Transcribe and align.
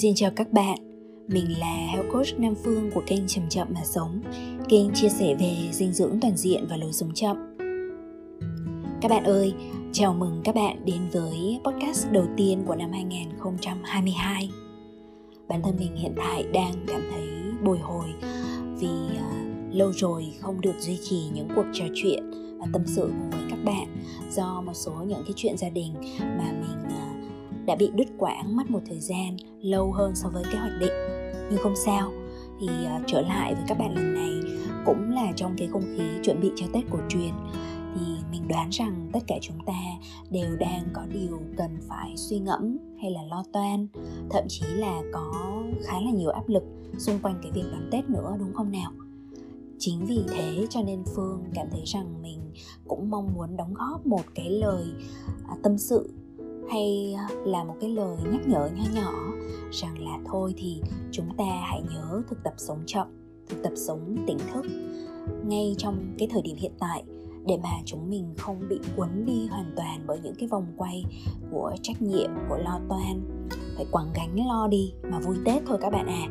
Xin 0.00 0.14
chào 0.14 0.30
các 0.36 0.52
bạn, 0.52 0.78
mình 1.28 1.58
là 1.58 1.86
Health 1.92 2.12
Coach 2.12 2.38
Nam 2.38 2.54
Phương 2.64 2.90
của 2.94 3.02
kênh 3.06 3.26
Chậm 3.26 3.44
Chậm 3.48 3.68
Mà 3.74 3.80
Sống. 3.84 4.20
Kênh 4.68 4.94
chia 4.94 5.08
sẻ 5.08 5.34
về 5.40 5.56
dinh 5.72 5.92
dưỡng 5.92 6.18
toàn 6.20 6.36
diện 6.36 6.66
và 6.70 6.76
lối 6.76 6.92
sống 6.92 7.14
chậm. 7.14 7.36
Các 9.00 9.08
bạn 9.10 9.24
ơi, 9.24 9.54
chào 9.92 10.14
mừng 10.14 10.40
các 10.44 10.54
bạn 10.54 10.84
đến 10.84 11.00
với 11.12 11.60
podcast 11.64 12.06
đầu 12.12 12.26
tiên 12.36 12.62
của 12.66 12.74
năm 12.76 12.92
2022 12.92 14.50
Bản 15.48 15.62
thân 15.62 15.76
mình 15.78 15.96
hiện 15.96 16.14
tại 16.16 16.44
đang 16.52 16.74
cảm 16.86 17.00
thấy 17.10 17.28
bồi 17.64 17.78
hồi 17.78 18.08
vì 18.80 18.88
uh, 18.88 19.74
lâu 19.74 19.92
rồi 19.92 20.34
không 20.40 20.60
được 20.60 20.74
duy 20.78 20.98
trì 21.02 21.22
những 21.34 21.48
cuộc 21.56 21.66
trò 21.72 21.84
chuyện 21.94 22.30
và 22.58 22.66
tâm 22.72 22.82
sự 22.86 23.02
cùng 23.02 23.30
với 23.30 23.50
các 23.50 23.58
bạn 23.64 23.86
do 24.30 24.60
một 24.60 24.74
số 24.74 24.92
những 24.92 25.22
cái 25.24 25.32
chuyện 25.36 25.56
gia 25.56 25.68
đình 25.68 25.94
mà 26.20 26.52
mình 26.52 26.77
đã 27.68 27.74
bị 27.74 27.90
đứt 27.94 28.08
quãng 28.18 28.56
mất 28.56 28.70
một 28.70 28.80
thời 28.88 29.00
gian 29.00 29.36
lâu 29.62 29.92
hơn 29.92 30.14
so 30.14 30.28
với 30.28 30.44
kế 30.52 30.58
hoạch 30.58 30.80
định. 30.80 30.92
Nhưng 31.50 31.58
không 31.62 31.76
sao 31.76 32.12
thì 32.60 32.66
uh, 32.66 33.02
trở 33.06 33.20
lại 33.20 33.54
với 33.54 33.64
các 33.68 33.78
bạn 33.78 33.94
lần 33.94 34.14
này 34.14 34.52
cũng 34.86 35.10
là 35.10 35.32
trong 35.36 35.54
cái 35.58 35.68
không 35.72 35.84
khí 35.96 36.04
chuẩn 36.22 36.40
bị 36.40 36.50
cho 36.56 36.66
tết 36.72 36.84
cổ 36.90 36.98
truyền. 37.08 37.30
Thì 37.94 38.00
mình 38.30 38.48
đoán 38.48 38.68
rằng 38.70 39.10
tất 39.12 39.20
cả 39.26 39.38
chúng 39.40 39.58
ta 39.66 39.80
đều 40.30 40.56
đang 40.56 40.84
có 40.92 41.02
điều 41.12 41.40
cần 41.56 41.78
phải 41.88 42.16
suy 42.16 42.38
ngẫm 42.38 42.78
hay 43.02 43.10
là 43.10 43.22
lo 43.22 43.44
toan 43.52 43.86
thậm 44.30 44.44
chí 44.48 44.66
là 44.66 45.02
có 45.12 45.62
khá 45.84 46.00
là 46.00 46.10
nhiều 46.10 46.30
áp 46.30 46.48
lực 46.48 46.62
xung 46.98 47.18
quanh 47.22 47.38
cái 47.42 47.52
việc 47.52 47.64
đón 47.72 47.88
tết 47.90 48.10
nữa 48.10 48.36
đúng 48.38 48.54
không 48.54 48.72
nào? 48.72 48.92
Chính 49.78 50.06
vì 50.06 50.20
thế 50.28 50.66
cho 50.70 50.82
nên 50.82 51.02
phương 51.16 51.44
cảm 51.54 51.66
thấy 51.70 51.82
rằng 51.84 52.22
mình 52.22 52.40
cũng 52.88 53.10
mong 53.10 53.34
muốn 53.34 53.56
đóng 53.56 53.74
góp 53.74 54.06
một 54.06 54.22
cái 54.34 54.50
lời 54.50 54.84
à, 55.48 55.56
tâm 55.62 55.78
sự 55.78 56.10
hay 56.70 57.14
à, 57.16 57.28
là 57.44 57.64
một 57.64 57.74
cái 57.80 57.90
lời 57.90 58.16
nhắc 58.32 58.48
nhở 58.48 58.68
nho 58.76 59.00
nhỏ 59.00 59.12
rằng 59.72 59.98
là 59.98 60.18
thôi 60.26 60.54
thì 60.56 60.82
chúng 61.12 61.36
ta 61.36 61.44
hãy 61.44 61.82
nhớ 61.94 62.22
thực 62.28 62.38
tập 62.44 62.54
sống 62.56 62.82
chậm, 62.86 63.06
thực 63.48 63.62
tập 63.62 63.72
sống 63.76 64.16
tỉnh 64.26 64.38
thức. 64.52 64.66
Ngay 65.46 65.74
trong 65.78 66.14
cái 66.18 66.28
thời 66.30 66.42
điểm 66.42 66.56
hiện 66.56 66.72
tại, 66.78 67.04
để 67.46 67.58
mà 67.62 67.70
chúng 67.84 68.10
mình 68.10 68.34
không 68.38 68.68
bị 68.68 68.78
cuốn 68.96 69.08
đi 69.26 69.46
hoàn 69.46 69.72
toàn 69.76 70.04
bởi 70.06 70.20
những 70.22 70.34
cái 70.38 70.48
vòng 70.48 70.66
quay 70.76 71.04
của 71.50 71.72
trách 71.82 72.02
nhiệm, 72.02 72.30
của 72.48 72.56
lo 72.56 72.80
toan, 72.88 73.20
phải 73.76 73.86
quẳng 73.90 74.12
gánh 74.14 74.46
lo 74.48 74.68
đi 74.68 74.92
mà 75.02 75.20
vui 75.20 75.36
tết 75.44 75.62
thôi 75.66 75.78
các 75.80 75.90
bạn 75.90 76.06
à. 76.06 76.28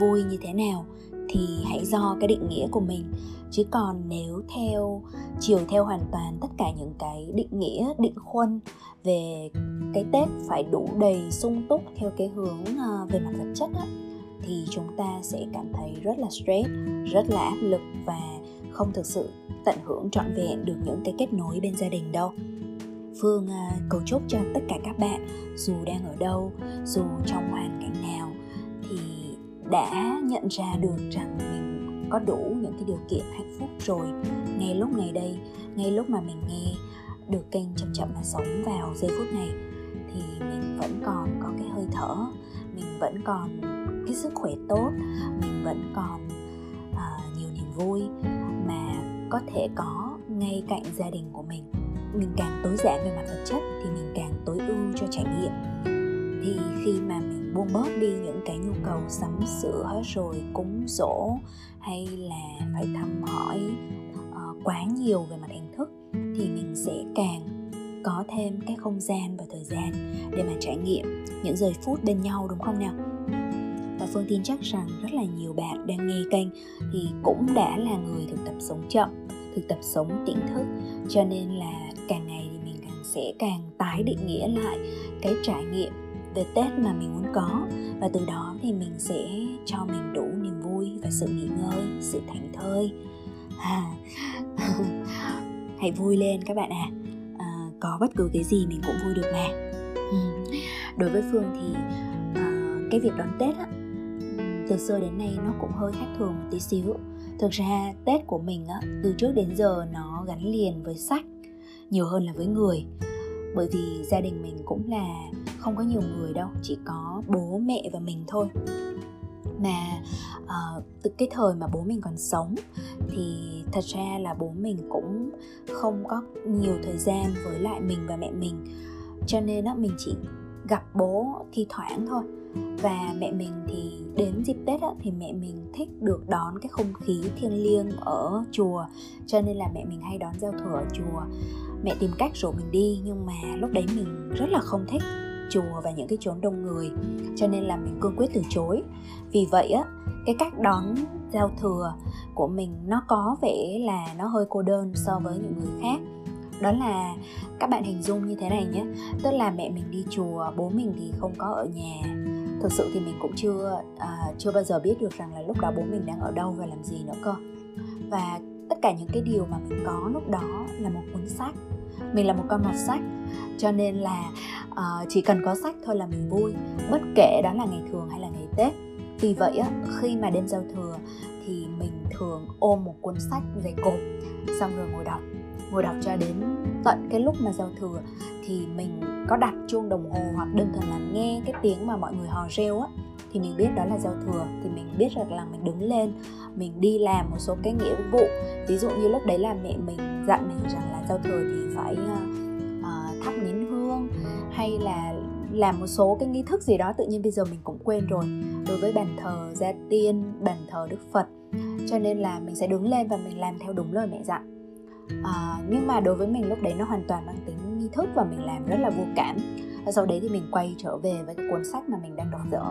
Vui 0.00 0.22
như 0.22 0.36
thế 0.42 0.52
nào? 0.52 0.86
Thì 1.28 1.40
hãy 1.64 1.84
do 1.84 2.16
cái 2.20 2.28
định 2.28 2.48
nghĩa 2.48 2.68
của 2.70 2.80
mình. 2.80 3.04
Chứ 3.50 3.62
còn 3.70 4.02
nếu 4.08 4.42
theo 4.56 5.02
chiều 5.40 5.58
theo 5.68 5.84
hoàn 5.84 6.00
toàn 6.12 6.38
tất 6.40 6.48
cả 6.58 6.64
những 6.78 6.94
cái 6.98 7.32
định 7.34 7.58
nghĩa 7.58 7.94
định 7.98 8.14
khuôn 8.24 8.60
về 9.04 9.50
cái 9.94 10.04
tết 10.12 10.28
phải 10.48 10.62
đủ 10.62 10.88
đầy 11.00 11.30
sung 11.30 11.62
túc 11.68 11.82
theo 11.96 12.10
cái 12.16 12.28
hướng 12.28 12.64
à, 12.78 13.04
về 13.08 13.18
mặt 13.18 13.32
vật 13.38 13.52
chất 13.54 13.70
á, 13.74 13.86
thì 14.42 14.64
chúng 14.70 14.96
ta 14.96 15.18
sẽ 15.22 15.46
cảm 15.52 15.66
thấy 15.72 15.94
rất 16.02 16.18
là 16.18 16.28
stress 16.30 16.68
rất 17.12 17.30
là 17.30 17.40
áp 17.40 17.56
lực 17.60 17.80
và 18.06 18.20
không 18.70 18.92
thực 18.92 19.06
sự 19.06 19.28
tận 19.64 19.74
hưởng 19.84 20.10
trọn 20.10 20.34
vẹn 20.36 20.64
được 20.64 20.76
những 20.84 21.00
cái 21.04 21.14
kết 21.18 21.32
nối 21.32 21.60
bên 21.60 21.76
gia 21.76 21.88
đình 21.88 22.12
đâu. 22.12 22.32
Phương 23.20 23.46
à, 23.46 23.70
cầu 23.88 24.00
chúc 24.06 24.22
cho 24.28 24.38
tất 24.54 24.60
cả 24.68 24.76
các 24.84 24.98
bạn 24.98 25.26
dù 25.56 25.74
đang 25.84 26.04
ở 26.04 26.16
đâu 26.18 26.52
dù 26.84 27.02
trong 27.26 27.50
hoàn 27.50 27.78
cảnh 27.80 28.02
nào 28.02 28.32
đã 29.70 30.20
nhận 30.22 30.48
ra 30.50 30.76
được 30.80 31.10
rằng 31.10 31.38
mình 31.38 32.08
có 32.10 32.18
đủ 32.18 32.56
những 32.60 32.72
cái 32.72 32.84
điều 32.86 33.00
kiện 33.08 33.24
hạnh 33.32 33.52
phúc 33.58 33.68
rồi. 33.78 34.06
Ngay 34.58 34.74
lúc 34.74 34.96
này 34.96 35.12
đây 35.12 35.38
ngay 35.76 35.90
lúc 35.90 36.10
mà 36.10 36.20
mình 36.20 36.42
nghe 36.48 36.72
được 37.28 37.50
kênh 37.50 37.74
chậm 37.76 37.88
chậm 37.94 38.08
mà 38.14 38.22
sống 38.22 38.62
vào 38.66 38.94
giây 38.94 39.10
phút 39.18 39.26
này 39.32 39.48
thì 40.12 40.20
mình 40.40 40.78
vẫn 40.80 41.02
còn 41.04 41.40
có 41.42 41.48
cái 41.58 41.68
hơi 41.68 41.86
thở 41.92 42.16
mình 42.76 42.98
vẫn 43.00 43.22
còn 43.24 43.60
cái 44.06 44.14
sức 44.14 44.32
khỏe 44.34 44.52
tốt 44.68 44.90
mình 45.42 45.64
vẫn 45.64 45.92
còn 45.96 46.28
uh, 46.90 47.38
nhiều 47.38 47.48
niềm 47.54 47.72
vui 47.74 48.02
mà 48.66 49.02
có 49.30 49.40
thể 49.54 49.68
có 49.74 50.18
ngay 50.28 50.62
cạnh 50.68 50.82
gia 50.96 51.10
đình 51.10 51.30
của 51.32 51.42
mình. 51.42 51.64
Mình 52.14 52.28
càng 52.36 52.60
tối 52.64 52.76
giản 52.76 53.04
về 53.04 53.16
mặt 53.16 53.24
vật 53.28 53.42
chất 53.44 53.62
thì 53.82 53.90
mình 53.90 54.12
càng 54.14 54.32
tối 54.44 54.58
ưu 54.58 54.92
cho 54.96 55.06
trải 55.10 55.24
nghiệm. 55.24 55.52
Thì 56.44 56.58
khi 56.84 57.00
mà 57.00 57.20
mình 57.20 57.37
buông 57.58 57.72
bớt 57.72 57.98
đi 58.00 58.08
những 58.08 58.40
cái 58.46 58.58
nhu 58.58 58.72
cầu 58.84 59.00
sắm 59.08 59.38
sửa 59.62 59.84
hết 59.84 60.02
rồi 60.14 60.42
cúng 60.52 60.84
dỗ 60.86 61.36
hay 61.80 62.06
là 62.06 62.66
phải 62.74 62.88
thăm 62.94 63.22
hỏi 63.22 63.60
uh, 64.20 64.64
quá 64.64 64.84
nhiều 64.98 65.22
về 65.30 65.36
mặt 65.36 65.50
hình 65.50 65.72
thức 65.76 65.90
thì 66.14 66.48
mình 66.48 66.72
sẽ 66.76 67.04
càng 67.14 67.70
có 68.04 68.24
thêm 68.28 68.60
cái 68.66 68.76
không 68.78 69.00
gian 69.00 69.36
và 69.36 69.44
thời 69.50 69.64
gian 69.64 69.92
để 70.36 70.42
mà 70.42 70.52
trải 70.60 70.76
nghiệm 70.76 71.24
những 71.44 71.56
giây 71.56 71.72
phút 71.82 72.04
bên 72.04 72.22
nhau 72.22 72.46
đúng 72.48 72.58
không 72.58 72.78
nào? 72.78 72.94
Và 74.00 74.06
phương 74.12 74.26
tin 74.28 74.42
chắc 74.42 74.60
rằng 74.60 74.88
rất 75.02 75.12
là 75.12 75.22
nhiều 75.24 75.52
bạn 75.52 75.86
đang 75.86 76.06
nghe 76.06 76.22
kênh 76.30 76.48
thì 76.92 77.08
cũng 77.22 77.46
đã 77.54 77.76
là 77.76 77.96
người 77.96 78.26
thực 78.30 78.44
tập 78.44 78.54
sống 78.58 78.82
chậm 78.88 79.28
thực 79.54 79.68
tập 79.68 79.78
sống 79.80 80.24
tỉnh 80.26 80.38
thức. 80.54 80.64
Cho 81.08 81.24
nên 81.24 81.48
là 81.48 81.90
càng 82.08 82.26
ngày 82.26 82.48
thì 82.52 82.58
mình 82.64 82.76
càng 82.82 83.02
sẽ 83.04 83.32
càng 83.38 83.70
tái 83.78 84.02
định 84.02 84.26
nghĩa 84.26 84.48
lại 84.48 84.78
cái 85.22 85.34
trải 85.42 85.64
nghiệm 85.64 85.92
về 86.38 86.44
tết 86.54 86.78
mà 86.78 86.92
mình 86.92 87.12
muốn 87.14 87.32
có. 87.34 87.66
Và 88.00 88.08
từ 88.12 88.20
đó 88.26 88.56
thì 88.62 88.72
mình 88.72 88.94
sẽ 88.98 89.28
cho 89.64 89.84
mình 89.84 90.12
đủ 90.14 90.26
niềm 90.42 90.62
vui 90.62 90.98
và 91.02 91.10
sự 91.10 91.26
nghỉ 91.26 91.48
ngơi 91.60 91.86
sự 92.00 92.20
thảnh 92.28 92.52
thơi. 92.52 92.92
À, 93.60 93.82
hãy 95.78 95.92
vui 95.92 96.16
lên 96.16 96.42
các 96.44 96.56
bạn 96.56 96.70
à. 96.70 96.90
à 97.38 97.70
có 97.80 97.96
bất 98.00 98.10
cứ 98.16 98.30
cái 98.32 98.44
gì 98.44 98.66
mình 98.66 98.80
cũng 98.86 98.96
vui 99.04 99.14
được 99.14 99.30
mà. 99.32 99.46
Ừ, 99.94 100.18
đối 100.96 101.10
với 101.10 101.22
phương 101.32 101.44
thì 101.54 101.74
à, 102.34 102.76
cái 102.90 103.00
việc 103.00 103.12
đón 103.18 103.28
tết 103.38 103.56
á 103.56 103.66
từ 104.68 104.76
xưa 104.76 105.00
đến 105.00 105.18
nay 105.18 105.38
nó 105.44 105.52
cũng 105.60 105.70
hơi 105.72 105.92
khác 105.92 106.06
thường 106.18 106.34
một 106.34 106.48
tí 106.50 106.60
xíu. 106.60 106.94
Thực 107.38 107.50
ra 107.50 107.92
tết 108.04 108.26
của 108.26 108.38
mình 108.38 108.66
á 108.66 108.80
từ 109.02 109.14
trước 109.18 109.32
đến 109.34 109.56
giờ 109.56 109.86
nó 109.92 110.24
gắn 110.26 110.44
liền 110.44 110.82
với 110.82 110.96
sách 110.96 111.24
nhiều 111.90 112.06
hơn 112.06 112.24
là 112.24 112.32
với 112.32 112.46
người 112.46 112.84
bởi 113.58 113.68
vì 113.72 114.04
gia 114.04 114.20
đình 114.20 114.42
mình 114.42 114.56
cũng 114.64 114.82
là 114.88 115.30
không 115.58 115.76
có 115.76 115.82
nhiều 115.82 116.00
người 116.00 116.32
đâu 116.32 116.48
chỉ 116.62 116.78
có 116.84 117.22
bố 117.26 117.58
mẹ 117.58 117.90
và 117.92 118.00
mình 118.00 118.24
thôi. 118.26 118.46
Mà 119.62 120.02
uh, 120.44 120.84
từ 121.02 121.10
cái 121.18 121.28
thời 121.30 121.54
mà 121.54 121.66
bố 121.72 121.82
mình 121.82 122.00
còn 122.00 122.16
sống 122.16 122.54
thì 123.10 123.36
thật 123.72 123.84
ra 123.84 124.18
là 124.20 124.34
bố 124.34 124.52
mình 124.56 124.78
cũng 124.88 125.30
không 125.72 126.04
có 126.08 126.22
nhiều 126.46 126.74
thời 126.82 126.98
gian 126.98 127.34
với 127.44 127.60
lại 127.60 127.80
mình 127.80 127.98
và 128.08 128.16
mẹ 128.16 128.30
mình. 128.30 128.64
Cho 129.26 129.40
nên 129.40 129.64
đó 129.64 129.74
mình 129.74 129.92
chỉ 129.98 130.14
gặp 130.68 130.82
bố 130.94 131.26
thi 131.52 131.66
thoảng 131.68 132.06
thôi. 132.06 132.22
Và 132.82 133.14
mẹ 133.18 133.32
mình 133.32 133.52
thì 133.68 133.92
đến 134.16 134.44
dịp 134.44 134.56
tết 134.66 134.80
á, 134.80 134.88
thì 135.00 135.10
mẹ 135.10 135.32
mình 135.32 135.70
thích 135.74 135.88
được 136.00 136.28
đón 136.28 136.58
cái 136.58 136.68
không 136.68 136.92
khí 136.92 137.22
thiêng 137.36 137.62
liêng 137.62 137.90
ở 138.00 138.44
chùa. 138.52 138.84
Cho 139.26 139.40
nên 139.40 139.56
là 139.56 139.66
mẹ 139.74 139.84
mình 139.84 140.00
hay 140.00 140.18
đón 140.18 140.34
giao 140.40 140.52
thừa 140.52 140.74
ở 140.74 140.84
chùa 140.92 141.22
mẹ 141.82 141.94
tìm 142.00 142.10
cách 142.18 142.36
rủ 142.36 142.52
mình 142.52 142.70
đi 142.70 143.00
nhưng 143.04 143.26
mà 143.26 143.56
lúc 143.56 143.70
đấy 143.72 143.84
mình 143.96 144.30
rất 144.34 144.46
là 144.48 144.60
không 144.60 144.86
thích 144.88 145.02
chùa 145.50 145.80
và 145.84 145.90
những 145.90 146.08
cái 146.08 146.18
chốn 146.20 146.40
đông 146.40 146.62
người 146.62 146.90
cho 147.36 147.46
nên 147.46 147.64
là 147.64 147.76
mình 147.76 147.98
cương 148.00 148.16
quyết 148.16 148.30
từ 148.34 148.42
chối. 148.48 148.82
Vì 149.32 149.46
vậy 149.50 149.70
á 149.70 149.84
cái 150.26 150.34
cách 150.38 150.58
đón 150.58 150.94
giao 151.32 151.50
thừa 151.60 151.94
của 152.34 152.48
mình 152.48 152.74
nó 152.86 153.02
có 153.08 153.36
vẻ 153.42 153.78
là 153.80 154.14
nó 154.18 154.26
hơi 154.26 154.44
cô 154.48 154.62
đơn 154.62 154.92
so 154.94 155.20
với 155.22 155.38
những 155.38 155.58
người 155.58 155.82
khác. 155.82 156.00
Đó 156.60 156.72
là 156.72 157.14
các 157.60 157.70
bạn 157.70 157.84
hình 157.84 158.02
dung 158.02 158.26
như 158.26 158.34
thế 158.40 158.48
này 158.48 158.66
nhé 158.72 158.84
tức 159.22 159.30
là 159.30 159.50
mẹ 159.50 159.70
mình 159.70 159.90
đi 159.90 160.04
chùa 160.10 160.50
bố 160.56 160.70
mình 160.70 160.92
thì 160.98 161.12
không 161.18 161.32
có 161.38 161.46
ở 161.46 161.64
nhà. 161.64 162.14
Thực 162.62 162.72
sự 162.72 162.90
thì 162.94 163.00
mình 163.00 163.14
cũng 163.20 163.32
chưa 163.36 163.80
à, 163.98 164.18
chưa 164.38 164.52
bao 164.52 164.64
giờ 164.64 164.80
biết 164.80 165.00
được 165.00 165.18
rằng 165.18 165.34
là 165.34 165.40
lúc 165.42 165.60
đó 165.60 165.72
bố 165.76 165.82
mình 165.82 166.06
đang 166.06 166.20
ở 166.20 166.30
đâu 166.30 166.54
và 166.58 166.66
làm 166.66 166.84
gì 166.84 167.04
nữa 167.06 167.12
cơ. 167.24 167.34
Và 168.10 168.40
tất 168.68 168.78
cả 168.82 168.92
những 168.92 169.08
cái 169.12 169.22
điều 169.22 169.46
mà 169.50 169.58
mình 169.68 169.82
có 169.86 170.10
lúc 170.12 170.30
đó 170.30 170.66
là 170.78 170.88
một 170.88 171.02
cuốn 171.12 171.28
sách. 171.28 171.54
Mình 172.12 172.26
là 172.26 172.32
một 172.32 172.44
con 172.48 172.62
mọt 172.64 172.76
sách 172.86 173.00
cho 173.58 173.72
nên 173.72 173.96
là 173.96 174.30
uh, 174.70 175.08
chỉ 175.08 175.20
cần 175.20 175.42
có 175.44 175.54
sách 175.54 175.74
thôi 175.84 175.96
là 175.96 176.06
mình 176.06 176.28
vui 176.28 176.54
bất 176.90 177.00
kể 177.14 177.40
đó 177.44 177.52
là 177.52 177.64
ngày 177.64 177.82
thường 177.92 178.08
hay 178.10 178.20
là 178.20 178.28
ngày 178.28 178.46
tết. 178.56 178.72
Vì 179.20 179.34
vậy 179.34 179.58
á 179.58 179.70
khi 180.00 180.16
mà 180.16 180.30
đêm 180.30 180.48
giao 180.48 180.62
thừa 180.74 180.96
thì 181.46 181.66
mình 181.78 182.04
thường 182.18 182.46
ôm 182.58 182.84
một 182.84 182.94
cuốn 183.00 183.14
sách 183.30 183.42
dày 183.64 183.74
cộp 183.84 183.98
xong 184.60 184.76
rồi 184.76 184.88
ngồi 184.92 185.04
đọc. 185.04 185.20
Ngồi 185.70 185.82
đọc 185.82 185.94
cho 186.02 186.16
đến 186.16 186.56
tận 186.84 187.08
cái 187.10 187.20
lúc 187.20 187.34
mà 187.40 187.52
giao 187.52 187.70
thừa 187.80 188.00
thì 188.46 188.66
mình 188.76 189.00
có 189.28 189.36
đặt 189.36 189.54
chuông 189.68 189.88
đồng 189.88 190.10
hồ 190.10 190.20
hoặc 190.34 190.48
đơn 190.54 190.72
thuần 190.74 190.88
là 190.88 190.98
nghe 191.12 191.42
cái 191.44 191.54
tiếng 191.62 191.86
mà 191.86 191.96
mọi 191.96 192.14
người 192.14 192.28
hò 192.28 192.46
reo 192.50 192.80
á 192.80 192.88
thì 193.32 193.40
mình 193.40 193.56
biết 193.56 193.68
đó 193.76 193.84
là 193.84 193.98
giao 193.98 194.14
thừa 194.26 194.46
thì 194.62 194.70
mình 194.70 194.94
biết 194.98 195.08
rằng 195.16 195.32
là 195.32 195.44
mình 195.44 195.64
đứng 195.64 195.82
lên 195.82 196.12
mình 196.54 196.80
đi 196.80 196.98
làm 196.98 197.30
một 197.30 197.38
số 197.38 197.56
cái 197.62 197.72
nghĩa 197.72 197.96
vụ. 198.12 198.26
Ví 198.68 198.78
dụ 198.78 198.90
như 198.90 199.08
lúc 199.08 199.22
đấy 199.26 199.38
là 199.38 199.54
mẹ 199.62 199.76
mình 199.86 200.24
dặn 200.26 200.48
mình 200.48 200.72
rằng 200.72 200.92
là 200.92 201.06
giao 201.08 201.18
thừa 201.18 201.40
thì 201.54 201.76
phải 201.76 201.92
uh, 201.92 203.24
thắp 203.24 203.32
nến 203.42 203.66
hương 203.70 204.08
hay 204.50 204.78
là 204.80 205.14
làm 205.52 205.80
một 205.80 205.86
số 205.86 206.16
cái 206.20 206.28
nghi 206.28 206.42
thức 206.42 206.62
gì 206.62 206.78
đó 206.78 206.92
tự 206.98 207.06
nhiên 207.06 207.22
bây 207.22 207.32
giờ 207.32 207.44
mình 207.44 207.60
cũng 207.64 207.78
quên 207.84 208.06
rồi. 208.06 208.24
Đối 208.68 208.80
với 208.80 208.92
bàn 208.92 209.16
thờ 209.22 209.50
gia 209.54 209.72
tiên 209.90 210.24
bàn 210.40 210.56
thờ 210.70 210.86
đức 210.90 211.00
phật 211.12 211.26
cho 211.88 211.98
nên 211.98 212.18
là 212.18 212.40
mình 212.40 212.54
sẽ 212.54 212.66
đứng 212.66 212.88
lên 212.88 213.08
và 213.08 213.16
mình 213.16 213.40
làm 213.40 213.58
theo 213.58 213.72
đúng 213.72 213.92
lời 213.92 214.06
mẹ 214.06 214.22
dặn. 214.24 214.54
À, 215.24 215.58
nhưng 215.68 215.86
mà 215.86 216.00
đối 216.00 216.14
với 216.14 216.26
mình 216.26 216.48
lúc 216.48 216.58
đấy 216.62 216.74
nó 216.78 216.84
hoàn 216.84 217.04
toàn 217.08 217.26
mang 217.26 217.38
tính 217.46 217.78
nghi 217.78 217.88
thức 217.92 218.08
và 218.14 218.24
mình 218.24 218.44
làm 218.44 218.66
rất 218.66 218.76
là 218.80 218.90
vô 218.90 219.04
cảm 219.16 219.36
và 219.88 219.92
sau 219.92 220.06
đấy 220.06 220.18
thì 220.22 220.28
mình 220.28 220.48
quay 220.50 220.74
trở 220.78 220.96
về 220.96 221.22
với 221.26 221.34
cái 221.34 221.46
cuốn 221.50 221.64
sách 221.64 221.88
mà 221.88 221.98
mình 222.02 222.16
đang 222.16 222.30
đọc 222.30 222.40
dở. 222.50 222.64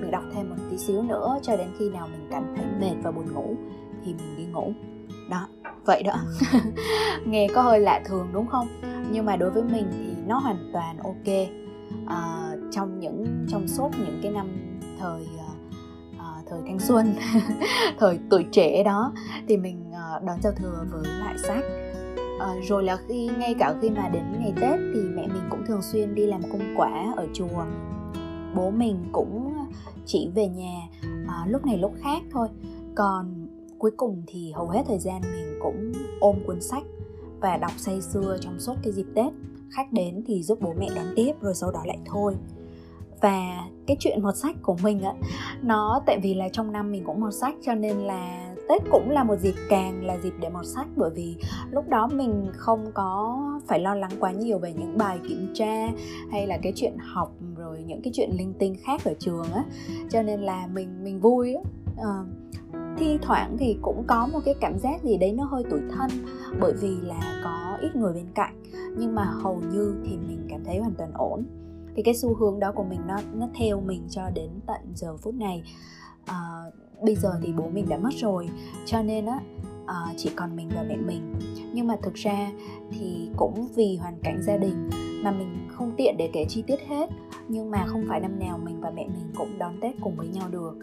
Mình 0.00 0.10
đọc 0.10 0.22
thêm 0.34 0.50
một 0.50 0.56
tí 0.70 0.78
xíu 0.78 1.02
nữa 1.02 1.38
cho 1.42 1.56
đến 1.56 1.68
khi 1.78 1.90
nào 1.90 2.08
mình 2.12 2.28
cảm 2.30 2.54
thấy 2.56 2.64
mệt 2.80 2.96
và 3.02 3.10
buồn 3.10 3.34
ngủ 3.34 3.54
thì 4.04 4.14
mình 4.14 4.36
đi 4.36 4.44
ngủ. 4.44 4.72
Đó 5.30 5.46
vậy 5.84 6.02
đó. 6.02 6.14
Nghe 7.26 7.48
có 7.54 7.62
hơi 7.62 7.80
lạ 7.80 8.02
thường 8.04 8.28
đúng 8.32 8.46
không? 8.46 8.68
Nhưng 9.12 9.26
mà 9.26 9.36
đối 9.36 9.50
với 9.50 9.62
mình 9.62 9.86
thì 9.92 10.22
nó 10.26 10.38
hoàn 10.38 10.70
toàn 10.72 10.98
ok. 10.98 11.48
À, 12.06 12.50
trong 12.70 13.00
những 13.00 13.46
trong 13.48 13.68
suốt 13.68 13.90
những 13.98 14.20
cái 14.22 14.32
năm 14.32 14.48
thời 15.00 15.26
à, 15.38 15.50
à 16.18 16.42
thời 16.50 16.60
thanh 16.66 16.78
xuân 16.78 17.14
thời 17.98 18.18
tuổi 18.30 18.46
trẻ 18.52 18.82
đó 18.84 19.12
thì 19.48 19.56
mình 19.56 19.92
à, 19.92 20.20
đón 20.26 20.42
giao 20.42 20.52
thừa 20.52 20.84
với 20.90 21.04
lại 21.04 21.38
sách 21.38 21.64
à, 22.40 22.54
rồi 22.62 22.84
là 22.84 22.96
khi 23.08 23.30
ngay 23.38 23.54
cả 23.58 23.74
khi 23.82 23.90
mà 23.90 24.08
đến 24.08 24.22
ngày 24.38 24.52
tết 24.60 24.80
thì 24.94 25.00
mẹ 25.14 25.26
mình 25.26 25.42
cũng 25.50 25.66
thường 25.66 25.82
xuyên 25.82 26.14
đi 26.14 26.26
làm 26.26 26.42
công 26.42 26.74
quả 26.76 27.14
ở 27.16 27.26
chùa. 27.32 27.64
Bố 28.56 28.70
mình 28.70 28.96
cũng 29.12 29.54
chỉ 30.06 30.30
về 30.34 30.48
nhà 30.48 30.80
à, 31.28 31.46
lúc 31.48 31.66
này 31.66 31.78
lúc 31.78 31.92
khác 32.02 32.22
thôi. 32.30 32.48
Còn 32.94 33.46
cuối 33.78 33.90
cùng 33.96 34.22
thì 34.26 34.52
hầu 34.52 34.68
hết 34.68 34.82
thời 34.88 34.98
gian 34.98 35.20
mình 35.20 35.58
cũng 35.62 35.92
ôm 36.20 36.36
cuốn 36.46 36.60
sách 36.60 36.84
và 37.40 37.56
đọc 37.56 37.72
say 37.76 38.00
sưa 38.00 38.36
trong 38.40 38.60
suốt 38.60 38.74
cái 38.82 38.92
dịp 38.92 39.06
tết. 39.14 39.32
Khách 39.70 39.92
đến 39.92 40.22
thì 40.26 40.42
giúp 40.42 40.58
bố 40.60 40.74
mẹ 40.78 40.88
đón 40.96 41.06
tiếp 41.16 41.32
rồi 41.40 41.54
sau 41.54 41.72
đó 41.72 41.80
lại 41.86 41.98
thôi. 42.06 42.36
Và 43.20 43.68
cái 43.86 43.96
chuyện 44.00 44.22
một 44.22 44.36
sách 44.36 44.56
của 44.62 44.76
mình 44.82 45.02
á 45.02 45.12
nó 45.62 46.02
tại 46.06 46.18
vì 46.22 46.34
là 46.34 46.48
trong 46.48 46.72
năm 46.72 46.92
mình 46.92 47.04
cũng 47.06 47.20
một 47.20 47.30
sách 47.30 47.54
cho 47.62 47.74
nên 47.74 47.96
là 47.96 48.49
tết 48.70 48.82
cũng 48.90 49.10
là 49.10 49.24
một 49.24 49.36
dịp 49.36 49.54
càng 49.68 50.04
là 50.04 50.18
dịp 50.22 50.32
để 50.40 50.48
mọt 50.48 50.66
sách 50.66 50.86
bởi 50.96 51.10
vì 51.10 51.36
lúc 51.70 51.88
đó 51.88 52.08
mình 52.12 52.46
không 52.52 52.90
có 52.94 53.38
phải 53.66 53.80
lo 53.80 53.94
lắng 53.94 54.10
quá 54.20 54.32
nhiều 54.32 54.58
về 54.58 54.72
những 54.72 54.98
bài 54.98 55.18
kiểm 55.28 55.50
tra 55.54 55.88
hay 56.30 56.46
là 56.46 56.58
cái 56.62 56.72
chuyện 56.76 56.96
học 56.98 57.32
rồi 57.56 57.84
những 57.86 58.02
cái 58.02 58.12
chuyện 58.14 58.30
linh 58.38 58.54
tinh 58.58 58.76
khác 58.82 59.00
ở 59.04 59.14
trường 59.18 59.52
á. 59.52 59.64
Cho 60.10 60.22
nên 60.22 60.40
là 60.40 60.66
mình 60.66 61.04
mình 61.04 61.20
vui 61.20 61.54
á. 61.54 61.62
À, 61.96 62.14
thi 62.98 63.18
thoảng 63.22 63.56
thì 63.58 63.76
cũng 63.82 64.04
có 64.06 64.26
một 64.32 64.40
cái 64.44 64.54
cảm 64.60 64.78
giác 64.78 65.02
gì 65.02 65.16
đấy 65.16 65.32
nó 65.32 65.44
hơi 65.44 65.64
tủi 65.70 65.80
thân 65.90 66.10
bởi 66.60 66.72
vì 66.80 66.96
là 67.02 67.40
có 67.44 67.78
ít 67.80 67.96
người 67.96 68.12
bên 68.12 68.26
cạnh 68.34 68.62
nhưng 68.98 69.14
mà 69.14 69.24
hầu 69.24 69.62
như 69.72 69.94
thì 70.04 70.16
mình 70.16 70.46
cảm 70.50 70.64
thấy 70.64 70.78
hoàn 70.78 70.94
toàn 70.94 71.10
ổn. 71.14 71.44
Thì 71.96 72.02
cái 72.02 72.14
xu 72.14 72.34
hướng 72.34 72.60
đó 72.60 72.72
của 72.72 72.84
mình 72.84 73.00
nó 73.06 73.16
nó 73.34 73.48
theo 73.58 73.80
mình 73.80 74.06
cho 74.10 74.22
đến 74.34 74.50
tận 74.66 74.80
giờ 74.94 75.16
phút 75.16 75.34
này 75.34 75.62
à, 76.26 76.64
bây 77.02 77.16
giờ 77.16 77.32
thì 77.42 77.52
bố 77.52 77.68
mình 77.68 77.88
đã 77.88 77.98
mất 77.98 78.12
rồi 78.16 78.48
cho 78.86 79.02
nên 79.02 79.26
á 79.26 79.40
à, 79.86 80.14
chỉ 80.16 80.30
còn 80.36 80.56
mình 80.56 80.68
và 80.76 80.84
mẹ 80.88 80.96
mình. 80.96 81.34
Nhưng 81.72 81.86
mà 81.86 81.96
thực 82.02 82.14
ra 82.14 82.50
thì 82.90 83.30
cũng 83.36 83.68
vì 83.74 83.96
hoàn 83.96 84.18
cảnh 84.22 84.42
gia 84.42 84.56
đình 84.56 84.90
mà 85.22 85.30
mình 85.30 85.68
không 85.68 85.92
tiện 85.96 86.16
để 86.18 86.30
kể 86.32 86.44
chi 86.48 86.62
tiết 86.62 86.80
hết. 86.88 87.10
Nhưng 87.48 87.70
mà 87.70 87.84
không 87.86 88.04
phải 88.08 88.20
năm 88.20 88.38
nào 88.38 88.58
mình 88.58 88.80
và 88.80 88.90
mẹ 88.90 89.06
mình 89.06 89.32
cũng 89.36 89.58
đón 89.58 89.80
tết 89.80 89.94
cùng 90.00 90.16
với 90.16 90.28
nhau 90.28 90.48
được. 90.50 90.78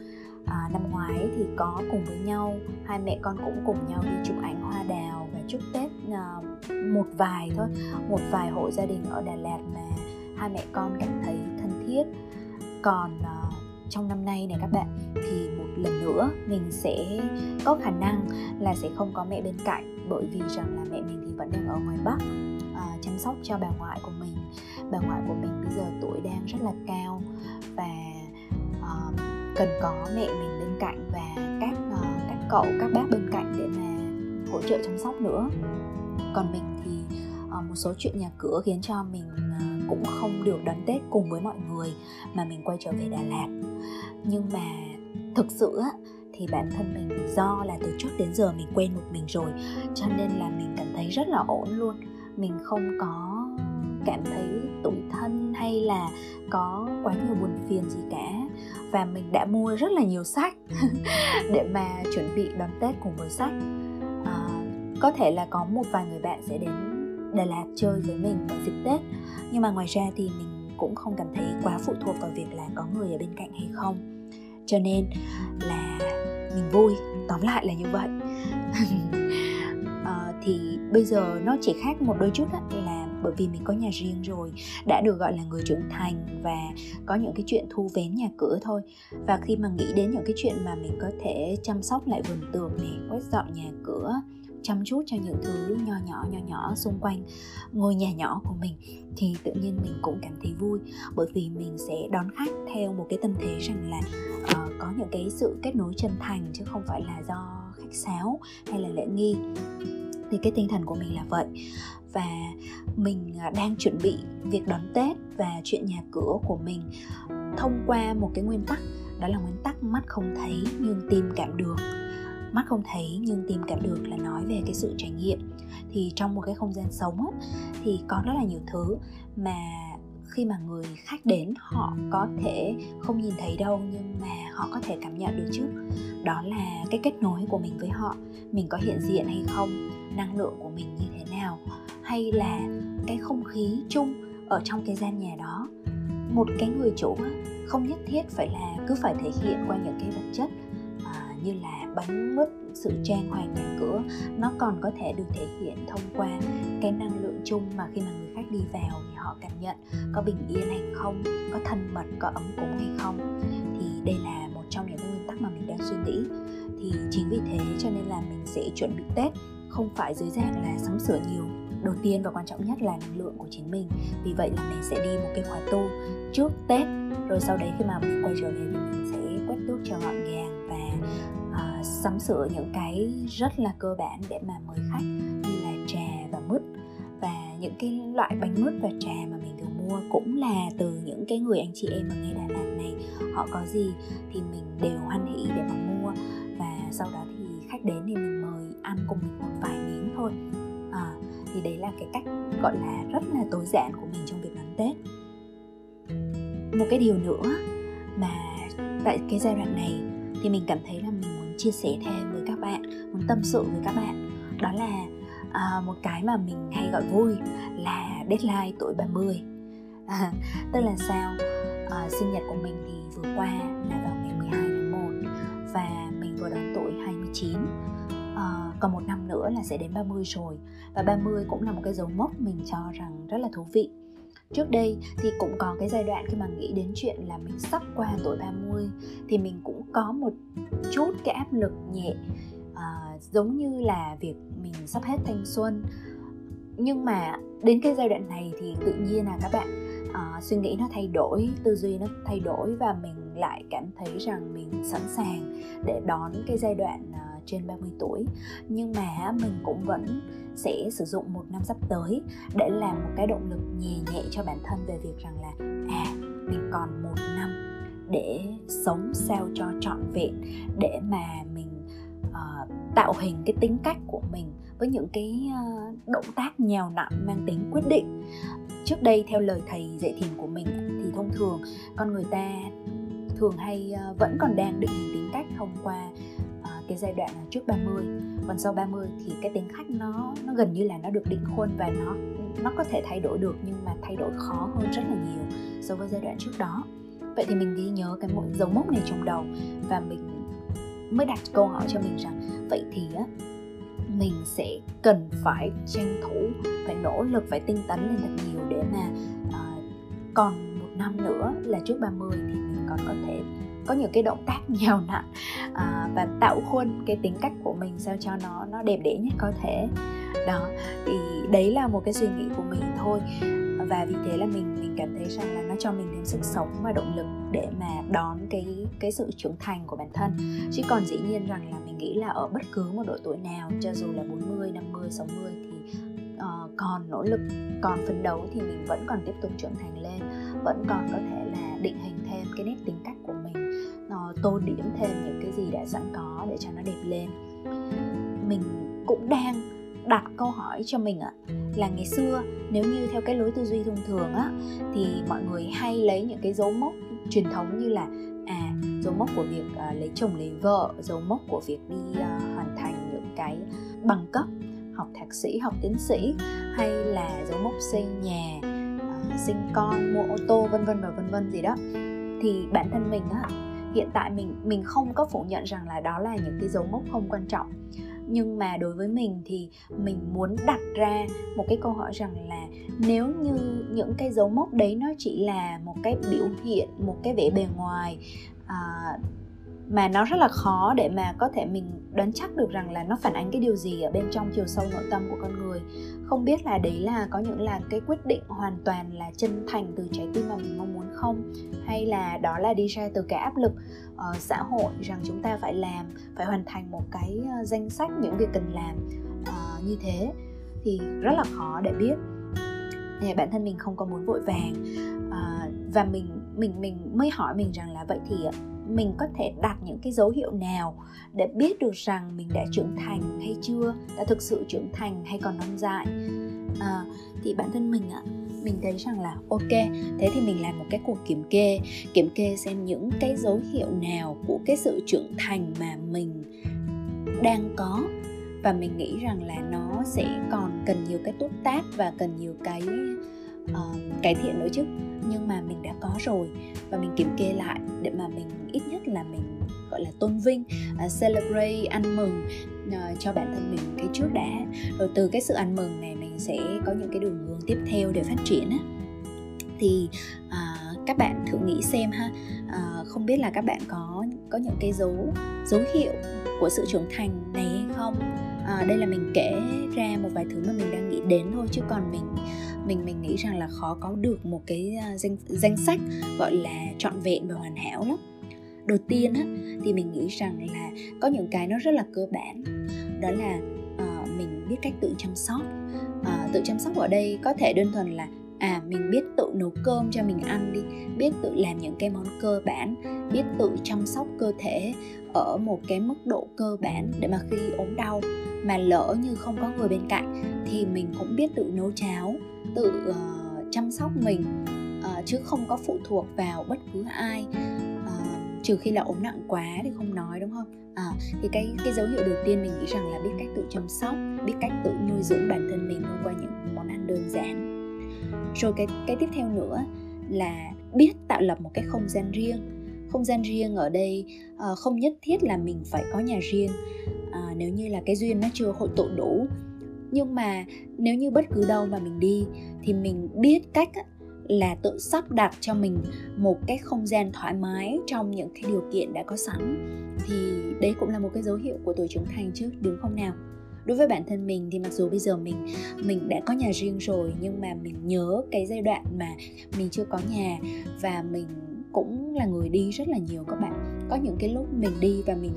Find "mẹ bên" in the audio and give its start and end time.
19.30-19.56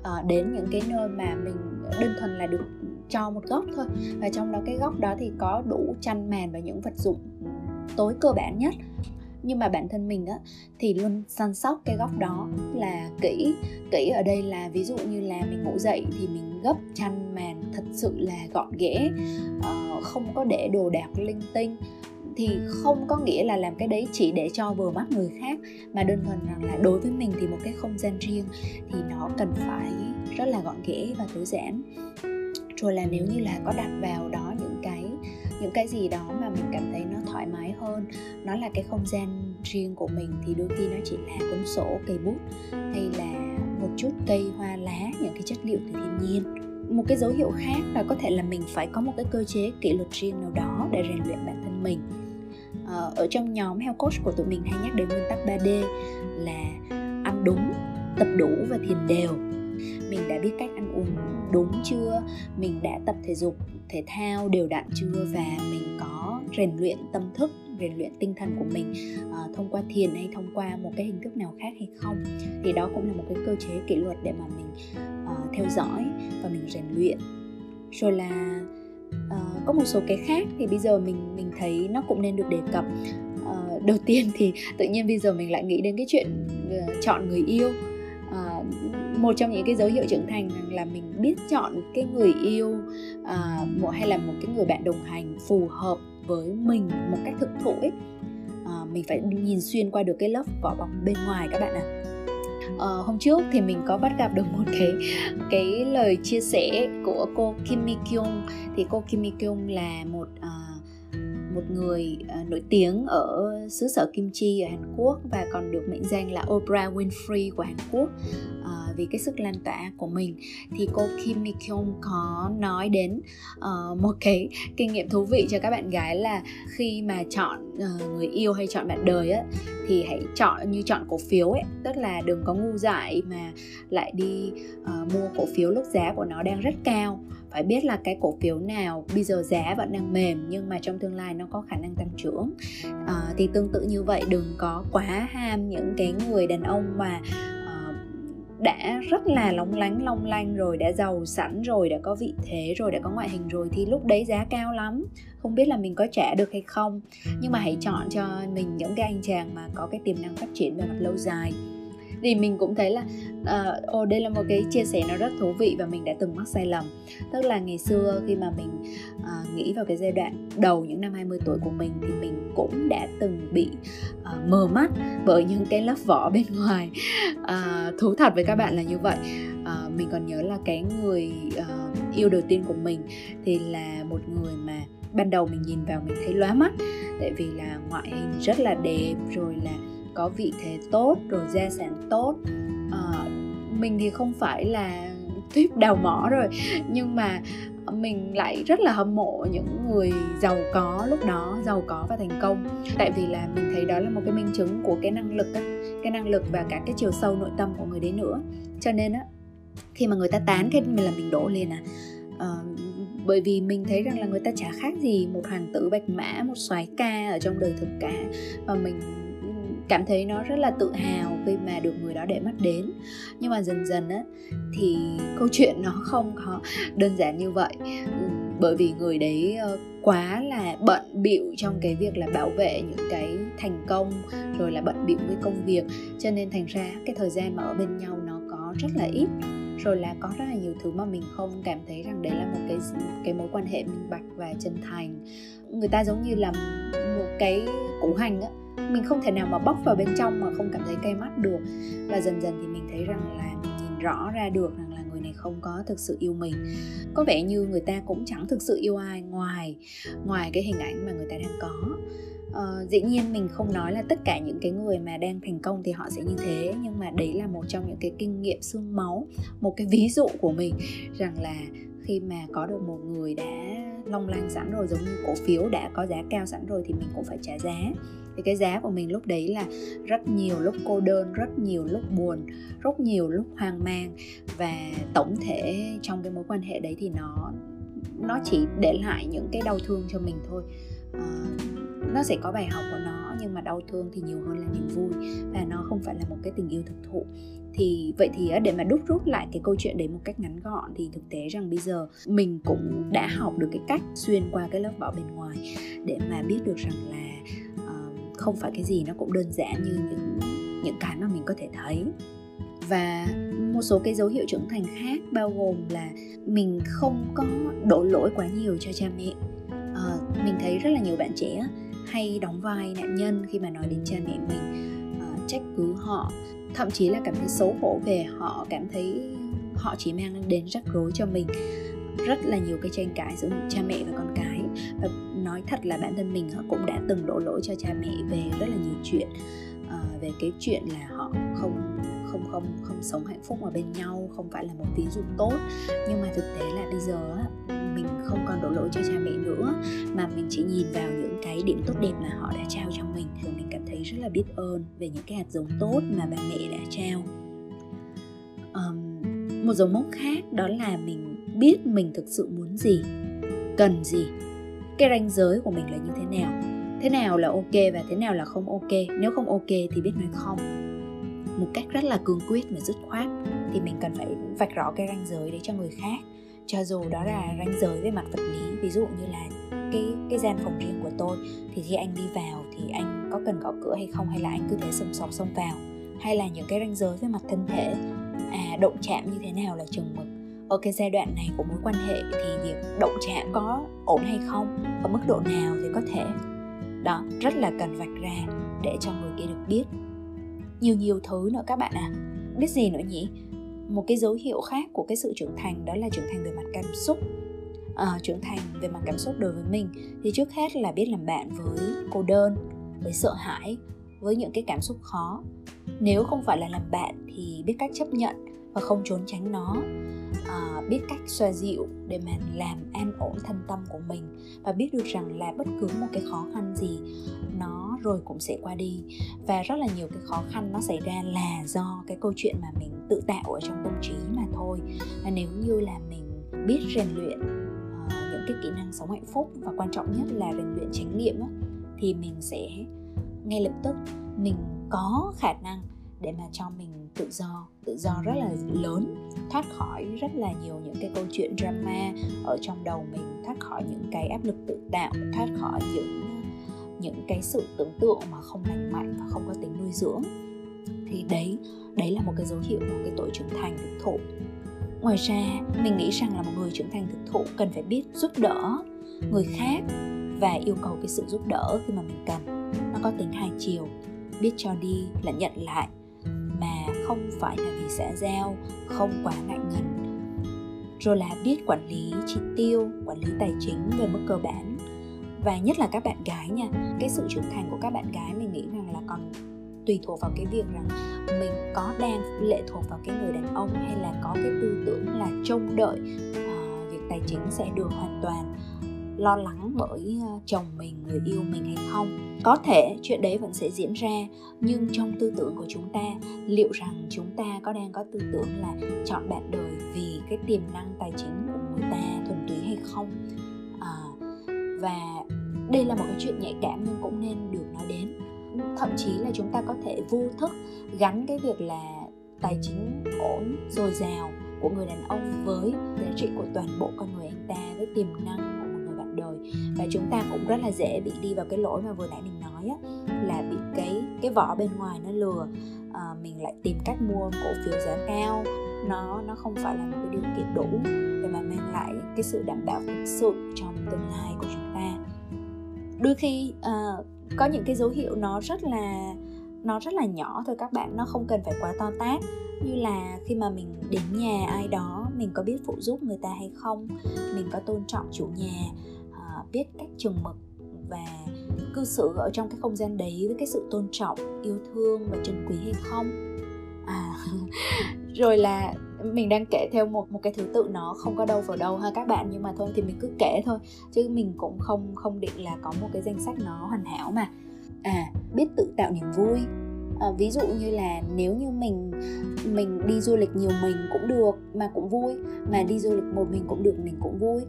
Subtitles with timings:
[0.00, 1.56] uh, đến những cái nơi mà mình
[2.00, 2.66] đơn thuần là được
[3.08, 3.86] cho một góc thôi.
[4.20, 7.18] Và trong đó cái góc đó thì có đủ chăn màn và những vật dụng
[7.96, 8.74] tối cơ bản nhất.
[9.42, 10.38] Nhưng mà bản thân mình á
[10.78, 13.54] thì luôn săn sóc cái góc đó là kỹ
[13.90, 17.34] kỹ ở đây là ví dụ như là mình ngủ dậy thì mình gấp chăn
[17.34, 19.10] màn thật sự là gọn ghẽ
[19.58, 21.76] uh, không có để đồ đạc linh tinh
[22.36, 25.58] thì không có nghĩa là làm cái đấy chỉ để cho vừa mắt người khác,
[25.92, 28.44] mà đơn thuần rằng là đối với mình thì một cái không gian riêng
[28.92, 29.92] thì nó cần phải
[30.36, 31.82] rất là gọn ghẽ và tối giản
[32.76, 35.04] rồi là nếu như là có đặt vào đó những cái
[35.60, 38.04] những cái gì đó mà mình cảm thấy nó thoải mái hơn,
[38.44, 41.66] nó là cái không gian riêng của mình thì đôi khi nó chỉ là cuốn
[41.66, 42.36] sổ, cây bút
[42.70, 46.42] hay là một chút cây hoa lá, những cái chất liệu từ thiên nhiên.
[46.96, 49.44] Một cái dấu hiệu khác là có thể là mình phải có một cái cơ
[49.44, 51.98] chế kỷ luật riêng nào đó để rèn luyện bản thân mình.
[52.94, 55.84] Ờ, ở trong nhóm health coach của tụi mình hay nhắc đến nguyên tắc 3D
[56.38, 56.64] là
[57.24, 57.72] ăn đúng
[58.18, 59.30] tập đủ và thiền đều.
[60.10, 61.06] Mình đã biết cách ăn uống
[61.52, 62.22] đúng chưa?
[62.56, 63.56] Mình đã tập thể dục
[63.88, 65.26] thể thao đều đặn chưa?
[65.32, 68.94] Và mình có rèn luyện tâm thức rèn luyện tinh thần của mình
[69.28, 72.24] uh, thông qua thiền hay thông qua một cái hình thức nào khác hay không?
[72.64, 74.66] Thì đó cũng là một cái cơ chế kỷ luật để mà mình
[75.24, 76.04] uh, theo dõi
[76.42, 77.18] và mình rèn luyện.
[77.92, 78.60] Rồi là
[79.26, 82.36] uh, có một số cái khác thì bây giờ mình mình thấy nó cũng nên
[82.36, 82.84] được đề cập.
[83.46, 86.26] À, đầu tiên thì tự nhiên bây giờ mình lại nghĩ đến cái chuyện
[86.68, 87.70] uh, chọn người yêu.
[88.32, 88.62] À,
[89.16, 92.76] một trong những cái dấu hiệu trưởng thành là mình biết chọn cái người yêu
[93.24, 97.18] à, một hay là một cái người bạn đồng hành phù hợp với mình một
[97.24, 97.92] cách thực thụ ấy.
[98.66, 101.74] À, mình phải nhìn xuyên qua được cái lớp vỏ bọc bên ngoài các bạn
[101.74, 101.82] ạ.
[101.82, 102.03] à.
[102.76, 104.92] Uh, hôm trước thì mình có bắt gặp được một cái
[105.50, 108.42] cái lời chia sẻ của cô Kim Mi Kyung.
[108.76, 110.73] Thì cô Kim Mi Kyung là một uh,
[111.54, 115.72] một người uh, nổi tiếng ở xứ sở kim chi ở Hàn Quốc và còn
[115.72, 118.08] được mệnh danh là Oprah Winfrey của Hàn Quốc
[118.60, 120.36] uh, vì cái sức lan tỏa của mình.
[120.76, 123.20] Thì cô Kim Mi Kyung có nói đến
[123.58, 126.42] uh, một cái kinh nghiệm thú vị cho các bạn gái là
[126.76, 129.44] khi mà chọn uh, người yêu hay chọn bạn đời á
[129.86, 133.52] thì hãy chọn như chọn cổ phiếu ấy tức là đừng có ngu dại mà
[133.90, 137.20] lại đi uh, mua cổ phiếu lúc giá của nó đang rất cao
[137.54, 140.78] phải biết là cái cổ phiếu nào bây giờ giá vẫn đang mềm nhưng mà
[140.82, 142.50] trong tương lai nó có khả năng tăng trưởng.
[143.06, 146.84] À, thì tương tự như vậy đừng có quá ham những cái người đàn ông
[146.96, 147.20] mà
[147.66, 147.94] ờ,
[148.58, 152.34] đã rất là lóng lánh long lanh rồi đã giàu sẵn rồi đã có vị
[152.44, 155.04] thế rồi đã có ngoại hình rồi thì lúc đấy giá cao lắm.
[155.38, 157.00] Không biết là mình có trả được hay không.
[157.40, 160.36] Nhưng mà hãy chọn cho mình những cái anh chàng mà có cái tiềm năng
[160.36, 161.52] phát triển về mặt lâu dài
[162.24, 163.04] thì mình cũng thấy là
[163.42, 166.12] uh, ồ đây là một cái chia sẻ nó rất thú vị và mình đã
[166.18, 166.84] từng mắc sai lầm.
[167.32, 168.70] Tức là ngày xưa khi mà mình
[169.16, 172.52] uh, nghĩ vào cái giai đoạn đầu những năm 20 tuổi của mình thì mình
[172.54, 173.68] cũng đã từng bị
[174.20, 174.90] uh, mờ mắt
[175.26, 176.90] bởi những cái lớp vỏ bên ngoài.
[177.42, 179.16] Uh, thú thật với các bạn là như vậy.
[179.62, 183.00] Uh, mình còn nhớ là cái người uh, yêu đầu tiên của mình
[183.44, 184.80] thì là một người mà
[185.12, 186.72] ban đầu mình nhìn vào mình thấy lóa mắt
[187.20, 191.42] tại vì là ngoại hình rất là đẹp rồi là có vị thế tốt rồi
[191.52, 192.36] gia sản tốt.
[192.92, 193.28] À,
[193.78, 195.10] mình thì không phải là
[195.54, 196.46] tuyếp đào mỏ rồi
[196.92, 197.40] nhưng mà
[197.92, 202.16] mình lại rất là hâm mộ những người giàu có lúc đó giàu có và
[202.16, 202.84] thành công.
[202.98, 205.46] Tại vì là mình thấy đó là một cái minh chứng của cái năng lực
[206.02, 208.40] cái năng lực và cả cái chiều sâu nội tâm của người đấy nữa.
[208.80, 209.20] Cho nên á
[209.94, 211.78] khi mà người ta tán cái mình là mình đổ liền à.
[212.36, 212.78] Uh,
[213.26, 216.08] bởi vì mình thấy rằng là người ta chả khác gì một hoàng tử bạch
[216.08, 218.12] mã một soái ca ở trong đời thực cả.
[218.66, 219.00] Và mình
[219.88, 222.92] cảm thấy nó rất là tự hào khi mà được người đó để mắt đến.
[223.40, 224.22] Nhưng mà dần dần á,
[224.78, 224.96] thì
[225.38, 226.60] câu chuyện nó không có
[226.96, 227.72] đơn giản như vậy.
[227.80, 228.12] Ừ,
[228.60, 232.82] bởi vì người đấy ờ, quá là bận bịu trong cái việc là bảo vệ
[232.82, 234.12] những cái thành công,
[234.58, 235.84] rồi là bận bịu với công việc.
[236.18, 239.04] Cho nên thành ra cái thời gian mà ở bên nhau nó có rất là
[239.04, 239.28] ít,
[239.84, 242.46] rồi là có rất là nhiều thứ mà mình không cảm thấy rằng đấy là
[242.46, 242.78] một cái
[243.24, 245.24] cái mối quan hệ minh bạch và chân thành.
[245.70, 246.52] Người ta giống như là
[247.18, 247.62] một cái
[248.00, 248.48] củ hành á
[248.94, 251.38] mình không thể nào mà bóc vào bên trong mà không cảm thấy cay mắt
[251.38, 251.58] được.
[252.08, 255.04] Và dần dần thì mình thấy rằng là mình nhìn rõ ra được rằng là
[255.12, 256.54] người này không có thực sự yêu mình.
[257.14, 259.76] Có vẻ như người ta cũng chẳng thực sự yêu ai ngoài
[260.26, 261.70] ngoài cái hình ảnh mà người ta đang có.
[262.48, 265.58] Uh, dĩ nhiên mình không nói là tất cả những cái người mà đang thành
[265.58, 268.42] công thì họ sẽ như thế nhưng mà đấy là một trong những cái kinh
[268.42, 269.26] nghiệm xương máu
[269.60, 270.74] một cái ví dụ của mình
[271.18, 271.54] rằng là
[272.02, 273.44] khi mà có được một người đã
[274.06, 276.94] long lanh sẵn rồi giống như cổ phiếu đã có giá cao sẵn rồi thì
[276.94, 277.92] mình cũng phải trả giá
[278.36, 279.66] thì cái giá của mình lúc đấy là
[280.04, 282.46] rất nhiều lúc cô đơn rất nhiều lúc buồn
[282.84, 284.16] rất nhiều lúc hoang mang.
[284.56, 284.74] Và
[285.14, 287.52] tổng thể trong cái mối quan hệ đấy thì nó
[288.20, 290.62] nó chỉ để lại những cái đau thương cho mình thôi.
[291.12, 291.46] À,
[292.14, 294.66] nó sẽ có bài học của nó nhưng mà đau thương thì nhiều hơn là
[294.74, 295.10] niềm vui
[295.52, 297.26] và nó không phải là một cái tình yêu thực thụ.
[297.74, 300.60] Thì vậy thì để mà đúc rút lại cái câu chuyện đấy một cách ngắn
[300.60, 304.42] gọn thì thực tế rằng bây giờ mình cũng đã học được cái cách xuyên
[304.52, 307.24] qua cái lớp vỏ bên ngoài để mà biết được rằng là
[308.44, 310.38] không phải cái gì nó cũng đơn giản như những
[310.84, 312.04] những cái mà mình có thể thấy.
[312.88, 313.26] Và
[313.74, 316.10] một số cái dấu hiệu trưởng thành khác bao gồm là
[316.46, 317.44] mình không có
[317.84, 319.32] đổ lỗi quá nhiều cho cha mẹ.
[319.94, 321.66] À, mình thấy rất là nhiều bạn trẻ
[322.06, 324.90] hay đóng vai nạn nhân khi mà nói đến cha mẹ mình.
[325.20, 326.32] À, trách cứ họ.
[326.74, 329.36] Thậm chí là cảm thấy xấu hổ về họ cảm thấy
[329.74, 331.46] họ chỉ mang đến rắc rối cho mình.
[332.26, 334.60] Rất là nhiều cái tranh cãi giữa cha mẹ và con cái.
[335.02, 335.08] Và
[335.44, 338.42] nói thật là bản thân mình cũng đã từng đổ lỗi cho cha mẹ về
[338.60, 339.28] rất là nhiều chuyện.
[339.86, 343.92] Uh, về cái chuyện là họ không không không không sống hạnh phúc ở bên
[343.92, 345.52] nhau không phải là một ví dụ tốt.
[346.08, 347.36] Nhưng mà thực tế là bây giờ
[347.94, 349.74] mình không còn đổ lỗi cho cha mẹ nữa
[350.14, 353.02] mà mình chỉ nhìn vào những cái điểm tốt đẹp mà họ đã trao cho
[353.14, 353.26] mình.
[353.42, 356.26] Thì mình cảm thấy rất là biết ơn về những cái hạt giống tốt mà
[356.26, 357.22] ba mẹ đã trao.
[358.74, 359.22] Um,
[359.66, 363.02] một dấu mốc khác đó là mình biết mình thực sự muốn gì
[363.76, 364.26] cần gì
[364.98, 366.52] cái ranh giới của mình là như thế nào?
[367.02, 368.90] Thế nào là ok và thế nào là không ok?
[369.20, 370.58] Nếu không ok thì biết nói không.
[371.58, 373.26] Một cách rất là cương quyết và dứt khoát
[373.72, 374.26] thì mình cần phải
[374.58, 376.18] vạch rõ cái ranh giới đấy cho người khác.
[376.66, 379.46] Cho dù đó là ranh giới về mặt vật lý, ví dụ như là
[379.92, 381.36] cái cái gian phòng riêng của tôi,
[381.74, 384.50] thì khi anh đi vào thì anh có cần gõ cửa hay không, hay là
[384.50, 385.74] anh cứ thế sầm sọc xông vào?
[386.20, 387.94] Hay là những cái ranh giới về mặt thân thể
[388.50, 390.26] à động chạm như thế nào là chừng mực?
[390.74, 394.20] Ở cái giai đoạn này của mối quan hệ thì việc động chạm có ổn
[394.24, 396.24] hay không ở mức độ nào thì có thể.
[397.02, 399.84] Đó rất là cần vạch ra để cho người kia được biết.
[400.80, 402.10] Nhiều nhiều thứ nữa các bạn à
[402.58, 403.28] biết gì nữa nhỉ?
[403.88, 406.52] Một cái dấu hiệu khác của cái sự trưởng thành đó là trưởng thành về
[406.56, 407.18] mặt cảm xúc.
[407.96, 409.88] À, trưởng thành về mặt cảm xúc đối với mình
[410.24, 412.56] thì trước hết là biết làm bạn với cô đơn
[413.02, 413.76] với sợ hãi
[414.20, 415.42] với những cái cảm xúc khó.
[416.00, 418.36] Nếu không phải là làm bạn thì biết cách chấp nhận
[418.74, 419.76] và không trốn tránh nó.
[420.46, 424.22] À, biết cách xoa dịu để mà làm an ổn thân tâm của mình
[424.62, 426.98] và biết được rằng là bất cứ một cái khó khăn gì
[427.58, 429.04] nó rồi cũng sẽ qua đi.
[429.46, 432.56] Và rất là nhiều cái khó khăn nó xảy ra là do cái câu chuyện
[432.62, 434.80] mà mình tự tạo ở trong tâm trí mà thôi.
[435.24, 439.26] Và nếu như là mình biết rèn luyện uh, những cái kỹ năng sống hạnh
[439.26, 441.48] phúc và quan trọng nhất là rèn luyện chánh niệm á,
[441.98, 442.68] thì mình sẽ
[443.44, 443.94] ngay lập tức
[444.36, 444.56] mình
[444.90, 445.82] có khả năng
[446.20, 449.14] để mà cho mình tự do tự do rất là lớn,
[449.50, 452.12] thoát khỏi rất là nhiều những cái câu chuyện drama
[452.44, 456.20] ở trong đầu mình, thoát khỏi những cái áp lực tự tạo, thoát khỏi những
[457.00, 460.22] những cái sự tưởng tượng mà không lành mạnh và không có tính nuôi dưỡng.
[461.08, 461.58] Thì đấy
[461.96, 464.18] đấy là một cái dấu hiệu của cái tội trưởng thành thực thụ.
[465.00, 468.02] Ngoài ra, mình nghĩ rằng là một người trưởng thành thực thụ cần phải biết
[468.14, 468.78] giúp đỡ
[469.30, 469.82] người khác
[470.40, 472.72] và yêu cầu cái sự giúp đỡ khi mà mình cần.
[472.92, 473.88] Nó có tính hai chiều,
[474.40, 475.88] biết cho đi là nhận lại.
[476.60, 479.84] Mà không phải là vì xã giao không quá ngại ngần.
[481.00, 484.76] Rồi là biết quản lý chi tiêu quản lý tài chính về mức cơ bản.
[485.44, 486.64] Và nhất là các bạn gái nha
[487.00, 489.32] cái sự trưởng thành của các bạn gái mình nghĩ rằng là còn
[489.86, 490.88] tùy thuộc vào cái việc rằng
[491.40, 494.82] mình có đang lệ thuộc vào cái người đàn ông hay là có cái tư
[494.86, 498.54] tưởng là trông đợi uh, việc tài chính sẽ được hoàn toàn
[499.16, 502.38] lo lắng bởi ờ, chồng mình người yêu mình hay không.
[502.42, 504.26] Có thể chuyện đấy vẫn sẽ diễn ra
[504.60, 506.04] nhưng trong tư tưởng của chúng ta
[506.46, 508.74] liệu rằng chúng ta có đang có tư tưởng là
[509.04, 512.76] chọn bạn đời vì cái tiềm năng tài chính của người ta thuần túy hay
[512.82, 513.10] không?
[513.80, 513.96] À,
[514.80, 514.98] và
[515.70, 518.18] đây là một cái chuyện nhạy cảm nhưng cũng nên được nói đến.
[518.76, 520.50] Thậm chí là chúng ta có thể vô thức
[520.98, 521.82] gắn cái việc là
[522.40, 526.90] tài chính ổn dồi dào của người đàn ông với giá trị của toàn bộ
[526.96, 528.63] con người anh ta với tiềm năng
[529.16, 529.36] đời.
[529.76, 532.20] Và chúng ta cũng rất là dễ bị đi vào cái lỗi mà vừa nãy
[532.22, 532.76] mình nói á
[533.22, 535.46] là bị cái cái vỏ bên ngoài nó lừa.
[535.92, 538.44] À, mình lại tìm cách mua cổ phiếu giá cao.
[538.88, 540.66] Nó nó không phải là một cái điều kiện đủ
[541.22, 544.72] để mà mang lại cái sự đảm bảo thực sự trong tương lai của chúng
[544.74, 544.98] ta.
[546.00, 549.14] Đôi khi uh, có những cái dấu hiệu nó rất là
[549.62, 552.20] nó rất là nhỏ thôi các bạn nó không cần phải quá to tát.
[552.64, 556.18] Như là khi mà mình đến nhà ai đó mình có biết phụ giúp người
[556.22, 556.88] ta hay không
[557.34, 558.64] mình có tôn trọng chủ nhà
[559.54, 560.36] biết cách chừng mực
[560.88, 561.06] và
[561.74, 565.08] cư xử ở trong cái không gian đấy với cái sự tôn trọng yêu thương
[565.10, 566.06] và trân quý hay không?
[566.86, 567.16] À
[568.14, 571.40] rồi là mình đang kể theo một một cái thứ tự nó không có đâu
[571.40, 573.58] vào đâu ha các bạn nhưng mà thôi thì mình cứ kể thôi
[573.92, 577.10] chứ mình cũng không không định là có một cái danh sách nó hoàn hảo
[577.12, 577.28] mà.
[577.82, 579.38] À biết tự tạo niềm vui.
[580.00, 581.90] À, ví dụ như là nếu như mình
[582.44, 585.16] mình đi du lịch nhiều mình cũng được mà cũng vui
[585.50, 587.40] mà đi du lịch một mình cũng được mình cũng vui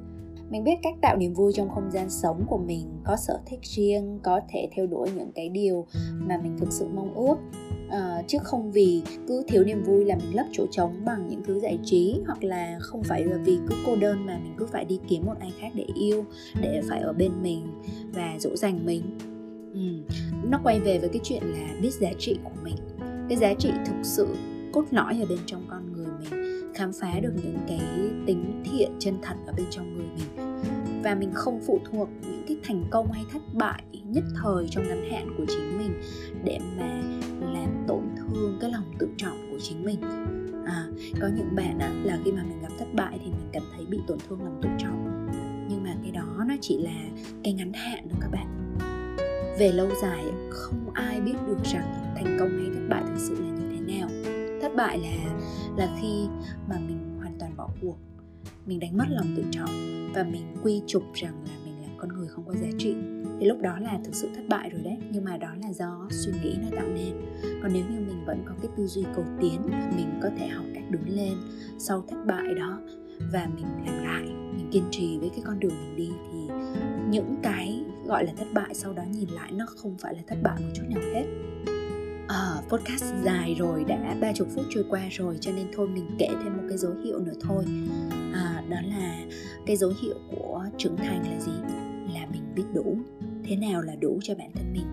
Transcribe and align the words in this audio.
mình 0.50 0.64
biết 0.64 0.76
cách 0.84 0.96
tạo 1.02 1.18
niềm 1.18 1.34
vui 1.34 1.54
trong 1.54 1.70
không 1.70 1.92
gian 1.92 2.10
sống 2.10 2.46
của 2.48 2.58
mình 2.58 2.88
có 3.04 3.16
sở 3.16 3.40
thích 3.46 3.60
riêng 3.64 4.20
có 4.24 4.42
thể 4.50 4.70
theo 4.76 4.88
đuổi 4.88 5.10
những 5.16 5.32
cái 5.36 5.50
điều 5.50 5.86
mà 6.20 6.38
mình 6.44 6.58
thực 6.58 6.72
sự 6.72 6.88
mong 6.96 7.14
ước 7.14 7.36
à, 7.90 8.24
chứ 8.28 8.38
không 8.44 8.72
vì 8.72 9.02
cứ 9.28 9.44
thiếu 9.48 9.64
niềm 9.64 9.84
vui 9.84 10.06
là 10.06 10.16
mình 10.16 10.36
lấp 10.36 10.46
chỗ 10.52 10.66
trống 10.72 11.06
bằng 11.06 11.28
những 11.30 11.44
thứ 11.46 11.60
giải 11.60 11.80
trí 11.84 12.20
hoặc 12.26 12.44
là 12.44 12.78
không 12.82 13.04
phải 13.04 13.24
là 13.24 13.38
vì 13.38 13.58
cứ 13.70 13.76
cô 13.86 13.96
đơn 13.96 14.26
mà 14.26 14.40
mình 14.44 14.54
cứ 14.58 14.66
phải 14.66 14.86
đi 14.86 15.00
kiếm 15.08 15.26
một 15.26 15.36
ai 15.40 15.54
khác 15.60 15.70
để 15.74 15.86
yêu 15.96 16.26
để 16.62 16.82
phải 16.90 17.00
ở 17.00 17.14
bên 17.14 17.32
mình 17.42 17.68
và 18.14 18.36
dỗ 18.40 18.56
dành 18.56 18.86
mình 18.86 19.18
ừ. 19.74 20.16
nó 20.50 20.60
quay 20.64 20.80
về 20.80 21.00
với 21.00 21.10
cái 21.10 21.20
chuyện 21.24 21.44
là 21.44 21.76
biết 21.82 21.94
giá 21.94 22.10
trị 22.20 22.38
của 22.44 22.62
mình 22.64 22.76
cái 23.30 23.38
giá 23.38 23.54
trị 23.54 23.72
thực 23.86 23.96
sự 24.04 24.28
cốt 24.74 24.86
lõi 24.92 25.20
ở 25.22 25.26
bên 25.30 25.40
trong 25.46 25.66
con 25.70 25.75
khám 26.76 26.92
phá 27.02 27.20
được 27.22 27.34
những 27.44 27.58
cái 27.68 28.10
tính 28.26 28.64
thiện 28.66 28.92
chân 29.00 29.18
thật 29.22 29.36
ở 29.48 29.54
bên 29.58 29.66
trong 29.70 29.98
người 29.98 30.08
mình. 30.16 30.62
Và 31.04 31.16
mình 31.16 31.32
không 31.34 31.60
phụ 31.68 31.80
thuộc 31.92 32.10
những 32.22 32.44
cái 32.48 32.58
thành 32.64 32.84
công 32.92 33.12
hay 33.12 33.24
thất 33.34 33.42
bại 33.54 33.84
nhất 34.04 34.24
thời 34.44 34.68
trong 34.72 34.88
ngắn 34.88 35.12
hạn 35.12 35.28
của 35.38 35.46
chính 35.48 35.78
mình 35.78 36.02
để 36.44 36.60
mà 36.78 37.02
làm 37.42 37.86
tổn 37.88 38.04
thương 38.18 38.58
cái 38.62 38.72
lòng 38.72 38.94
tự 39.00 39.08
trọng 39.18 39.52
của 39.52 39.58
chính 39.62 39.86
mình. 39.86 40.02
À, 40.66 40.88
có 41.22 41.30
những 41.36 41.56
bạn 41.56 41.80
á, 41.80 41.92
là 42.04 42.20
khi 42.26 42.32
mà 42.32 42.44
mình 42.44 42.62
gặp 42.62 42.72
thất 42.80 42.94
bại 42.94 43.20
thì 43.24 43.32
mình 43.32 43.50
cảm 43.54 43.64
thấy 43.76 43.86
bị 43.86 44.00
tổn 44.08 44.18
thương 44.30 44.44
lòng 44.44 44.60
tự 44.62 44.70
trọng. 44.78 45.28
Nhưng 45.70 45.84
mà 45.84 45.96
cái 46.04 46.12
đó 46.12 46.46
nó 46.48 46.56
chỉ 46.62 46.78
là 46.78 47.26
cái 47.44 47.54
ngắn 47.54 47.74
hạn 47.74 48.08
thôi 48.10 48.20
các 48.22 48.32
bạn. 48.32 48.78
Về 49.60 49.72
lâu 49.72 49.90
dài 50.02 50.26
không 50.50 50.92
ai 50.94 51.22
biết 51.22 51.36
được 51.48 51.58
rằng 51.64 52.14
thành 52.16 52.38
công 52.40 52.50
hay 52.50 52.70
thất 52.76 52.88
bại 52.90 53.04
thực 53.08 53.18
sự 53.18 53.36
là 53.42 53.50
như 53.50 53.78
thế 53.78 54.00
nào 54.00 54.10
thất 54.76 54.84
bại 54.84 55.00
là 55.00 55.36
là 55.78 55.98
khi 56.02 56.28
mà 56.70 56.76
mình 56.88 57.18
hoàn 57.20 57.40
toàn 57.40 57.58
bỏ 57.58 57.70
cuộc. 57.82 57.98
Mình 58.66 58.80
đánh 58.80 58.98
mất 58.98 59.06
lòng 59.10 59.28
tự 59.38 59.44
trọng 59.52 59.70
và 60.14 60.24
mình 60.24 60.56
quy 60.64 60.82
chụp 60.88 61.04
rằng 61.14 61.34
là 61.48 61.54
mình 61.66 61.82
là 61.82 61.88
con 61.98 62.10
người 62.10 62.28
không 62.28 62.46
có 62.48 62.54
giá 62.54 62.68
trị. 62.78 62.96
Thì 63.40 63.46
lúc 63.46 63.62
đó 63.62 63.80
là 63.80 64.00
thực 64.06 64.16
sự 64.16 64.30
thất 64.36 64.42
bại 64.50 64.70
rồi 64.70 64.82
đấy, 64.82 64.98
nhưng 65.12 65.26
mà 65.26 65.38
đó 65.38 65.50
là 65.62 65.74
do 65.74 66.08
suy 66.12 66.32
nghĩ 66.44 66.56
nó 66.62 66.78
tạo 66.78 66.88
nên. 66.88 67.14
Còn 67.64 67.74
nếu 67.74 67.84
như 67.90 68.00
mình 68.00 68.26
vẫn 68.26 68.44
có 68.46 68.54
cái 68.62 68.72
tư 68.78 68.88
duy 68.88 69.04
cầu 69.16 69.26
tiến, 69.42 69.62
mình 69.98 70.20
có 70.24 70.30
thể 70.38 70.48
học 70.48 70.66
cách 70.74 70.84
đứng 70.90 71.10
lên 71.10 71.34
sau 71.78 72.04
thất 72.08 72.18
bại 72.26 72.54
đó 72.58 72.80
và 73.34 73.50
mình 73.56 73.66
làm 73.86 74.04
lại, 74.04 74.24
mình 74.26 74.70
kiên 74.72 74.84
trì 74.92 75.18
với 75.18 75.30
cái 75.30 75.42
con 75.46 75.60
đường 75.60 75.74
mình 75.82 75.96
đi, 75.96 76.10
thì 76.32 76.54
những 77.10 77.36
cái 77.44 77.84
gọi 78.06 78.26
là 78.26 78.34
thất 78.38 78.48
bại 78.54 78.74
sau 78.74 78.94
đó 78.94 79.04
nhìn 79.12 79.30
lại 79.30 79.52
nó 79.52 79.66
không 79.78 79.98
phải 79.98 80.16
là 80.16 80.22
thất 80.28 80.38
bại 80.44 80.60
một 80.60 80.70
chút 80.74 80.84
nào 80.90 81.02
hết 81.14 81.26
à, 82.36 82.62
podcast 82.70 83.14
dài 83.24 83.56
rồi 83.60 83.84
đã 83.88 84.18
ba 84.22 84.34
chục 84.34 84.48
phút 84.56 84.66
trôi 84.70 84.84
qua 84.90 85.02
rồi 85.12 85.38
cho 85.42 85.52
nên 85.52 85.68
thôi 85.74 85.88
mình 85.88 86.16
kể 86.20 86.28
thêm 86.44 86.58
một 86.58 86.64
cái 86.70 86.78
dấu 86.78 86.92
hiệu 87.04 87.20
nữa 87.20 87.34
thôi. 87.42 87.66
À, 88.34 88.64
đó 88.70 88.78
là 88.84 89.26
cái 89.66 89.76
dấu 89.76 89.94
hiệu 90.02 90.16
của 90.32 90.66
trưởng 90.78 90.98
thành 90.98 91.24
là 91.32 91.40
gì? 91.40 91.52
Là 92.14 92.28
mình 92.32 92.42
biết 92.56 92.64
đủ. 92.74 92.98
Thế 93.44 93.56
nào 93.56 93.82
là 93.82 93.96
đủ 93.96 94.20
cho 94.24 94.36
bản 94.36 94.52
thân 94.54 94.74
mình? 94.74 94.88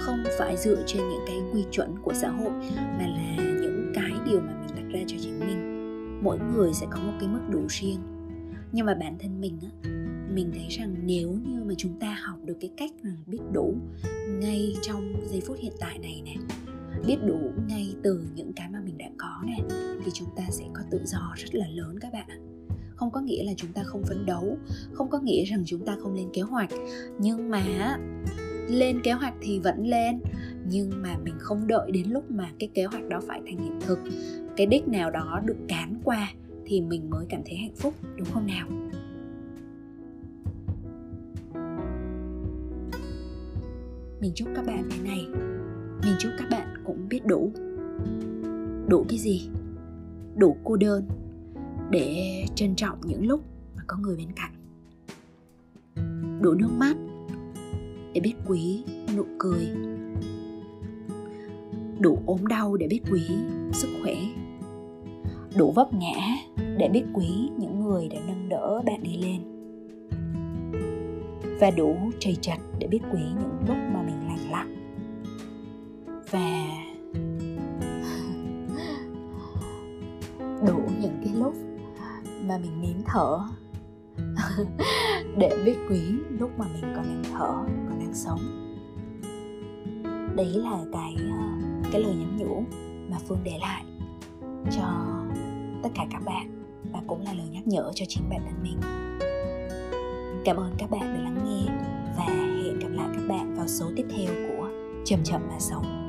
Không 0.00 0.18
phải 0.38 0.56
dựa 0.56 0.82
trên 0.86 1.08
những 1.08 1.24
cái 1.26 1.36
quy 1.52 1.64
chuẩn 1.70 1.94
của 2.02 2.12
xã 2.14 2.28
hội 2.28 2.52
mà 2.76 3.06
là 3.06 3.36
những 3.36 3.92
cái 3.94 4.12
điều 4.26 4.40
mà 4.40 4.52
mình 4.60 4.76
đặt 4.76 4.98
ra 4.98 5.04
cho 5.06 5.16
chính 5.20 5.40
mình. 5.40 5.78
Mỗi 6.22 6.38
người 6.54 6.72
sẽ 6.72 6.86
có 6.90 6.98
một 6.98 7.12
cái 7.20 7.28
mức 7.28 7.40
đủ 7.50 7.66
riêng. 7.68 8.00
Nhưng 8.72 8.86
mà 8.86 8.94
bản 8.94 9.18
thân 9.18 9.40
mình 9.40 9.58
á 9.62 9.90
mình 10.34 10.50
thấy 10.54 10.66
rằng 10.70 10.94
nếu 11.04 11.30
như 11.30 11.64
mà 11.64 11.74
chúng 11.78 11.98
ta 12.00 12.18
học 12.22 12.38
được 12.44 12.56
cái 12.60 12.70
cách 12.76 12.90
mà 13.02 13.10
biết 13.26 13.38
đủ 13.52 13.74
ngay 14.28 14.76
trong 14.82 15.12
giây 15.30 15.40
phút 15.46 15.56
hiện 15.60 15.72
tại 15.80 15.98
này 15.98 16.22
nè 16.24 16.34
biết 17.06 17.16
đủ 17.26 17.38
ngay 17.68 17.94
từ 18.02 18.24
những 18.34 18.52
cái 18.52 18.68
mà 18.72 18.80
mình 18.84 18.98
đã 18.98 19.08
có 19.18 19.42
nè, 19.46 19.56
thì 20.04 20.10
chúng 20.14 20.28
ta 20.36 20.42
sẽ 20.50 20.64
có 20.72 20.82
tự 20.90 21.00
do 21.04 21.34
rất 21.36 21.54
là 21.54 21.66
lớn 21.68 21.98
các 22.00 22.12
bạn 22.12 22.58
không 22.98 23.10
có 23.10 23.20
nghĩa 23.20 23.44
là 23.44 23.52
chúng 23.56 23.72
ta 23.72 23.82
không 23.84 24.02
phấn 24.02 24.26
đấu, 24.26 24.58
không 24.92 25.10
có 25.10 25.18
nghĩa 25.18 25.44
rằng 25.44 25.62
chúng 25.66 25.84
ta 25.84 25.96
không 26.02 26.14
lên 26.14 26.28
kế 26.32 26.42
hoạch. 26.42 26.70
Nhưng 27.18 27.50
mà 27.50 27.64
lên 28.68 29.00
kế 29.02 29.12
hoạch 29.12 29.34
thì 29.40 29.58
vẫn 29.58 29.86
lên, 29.86 30.20
nhưng 30.70 31.02
mà 31.02 31.18
mình 31.24 31.34
không 31.38 31.66
đợi 31.66 31.90
đến 31.92 32.10
lúc 32.10 32.30
mà 32.30 32.50
cái 32.58 32.68
kế 32.74 32.84
hoạch 32.84 33.08
đó 33.08 33.20
phải 33.26 33.40
thành 33.46 33.58
hiện 33.58 33.78
thực. 33.80 33.98
Cái 34.56 34.66
đích 34.66 34.88
nào 34.88 35.10
đó 35.10 35.40
được 35.44 35.56
cán 35.68 36.00
qua 36.04 36.32
thì 36.66 36.80
mình 36.80 37.10
mới 37.10 37.26
cảm 37.28 37.40
thấy 37.46 37.56
hạnh 37.56 37.74
phúc, 37.76 37.94
đúng 38.16 38.28
không 38.32 38.46
nào? 38.46 38.68
Mình 44.20 44.32
chúc 44.34 44.48
các 44.56 44.66
bạn 44.66 44.88
thế 44.90 44.98
này 45.02 45.26
mình 46.02 46.14
chúc 46.18 46.32
các 46.38 46.48
bạn 46.50 46.82
cũng 46.84 47.08
biết 47.08 47.26
đủ. 47.26 47.52
Đủ 48.88 49.04
cái 49.08 49.18
gì? 49.18 49.48
Đủ 50.36 50.56
cô 50.64 50.76
đơn 50.76 51.08
để 51.90 52.44
trân 52.54 52.74
trọng 52.74 52.98
những 53.06 53.26
lúc 53.26 53.40
mà 53.76 53.82
có 53.86 53.96
người 53.96 54.16
bên 54.16 54.28
cạnh. 54.36 54.52
Đủ 56.42 56.54
nước 56.54 56.70
mắt 56.78 56.96
để 58.14 58.20
biết 58.20 58.34
quý 58.46 58.84
nụ 59.16 59.24
cười. 59.38 59.68
Đủ 62.00 62.18
ốm 62.26 62.46
đau 62.46 62.76
để 62.76 62.86
biết 62.90 63.00
quý 63.12 63.22
sức 63.72 63.88
khỏe. 64.02 64.14
Đủ 65.56 65.72
vấp 65.72 65.94
ngã 65.94 66.36
để 66.78 66.88
biết 66.92 67.04
quý 67.14 67.50
những 67.58 67.80
người 67.80 68.08
đã 68.08 68.18
nâng 68.26 68.48
đỡ 68.48 68.82
bạn 68.86 69.02
đi 69.02 69.16
lên. 69.16 69.40
Và 71.60 71.70
đủ 71.70 71.96
trầy 72.18 72.36
chặt 72.40 72.58
để 72.78 72.86
biết 72.86 73.00
quý 73.12 73.20
những 73.20 73.58
lúc 73.68 73.76
mà 73.94 74.02
mình 74.02 74.17
và 76.30 76.68
đủ 80.66 80.80
những 81.00 81.20
cái 81.24 81.34
lúc 81.34 81.54
mà 82.42 82.58
mình 82.58 82.80
nín 82.80 82.96
thở. 83.06 83.38
Để 85.36 85.50
biết 85.64 85.76
quý 85.90 86.00
lúc 86.38 86.50
mà 86.58 86.66
mình 86.72 86.92
còn 86.96 87.04
đang 87.04 87.22
thở, 87.32 87.52
còn 87.88 87.98
đang 87.98 88.14
sống. 88.14 88.40
Đấy 90.36 90.52
là 90.54 90.78
cái 90.92 91.16
ờ, 91.30 91.44
cái 91.92 92.02
lời 92.02 92.14
nhắn 92.14 92.36
nhủ 92.36 92.62
mà 93.10 93.16
phương 93.28 93.40
để 93.44 93.58
lại 93.60 93.84
cho 94.70 95.16
tất 95.82 95.88
cả 95.94 96.06
các 96.10 96.22
bạn 96.24 96.64
và 96.92 97.00
cũng 97.06 97.24
là 97.24 97.32
lời 97.32 97.48
nhắc 97.48 97.66
nhở 97.66 97.92
cho 97.94 98.04
chính 98.08 98.28
bản 98.30 98.40
thân 98.44 98.62
mình. 98.62 98.80
Cảm 100.44 100.56
ơn 100.56 100.74
các 100.78 100.90
bạn 100.90 101.00
đã 101.00 101.22
lắng 101.22 101.38
nghe 101.44 101.72
và 102.16 102.24
hẹn 102.24 102.78
gặp 102.78 102.88
lại 102.88 103.08
các 103.14 103.22
bạn 103.28 103.54
vào 103.56 103.68
số 103.68 103.90
tiếp 103.96 104.06
theo 104.16 104.34
của 104.48 104.68
chậm 105.04 105.24
chậm 105.24 105.42
mà 105.48 105.58
sống. 105.58 106.07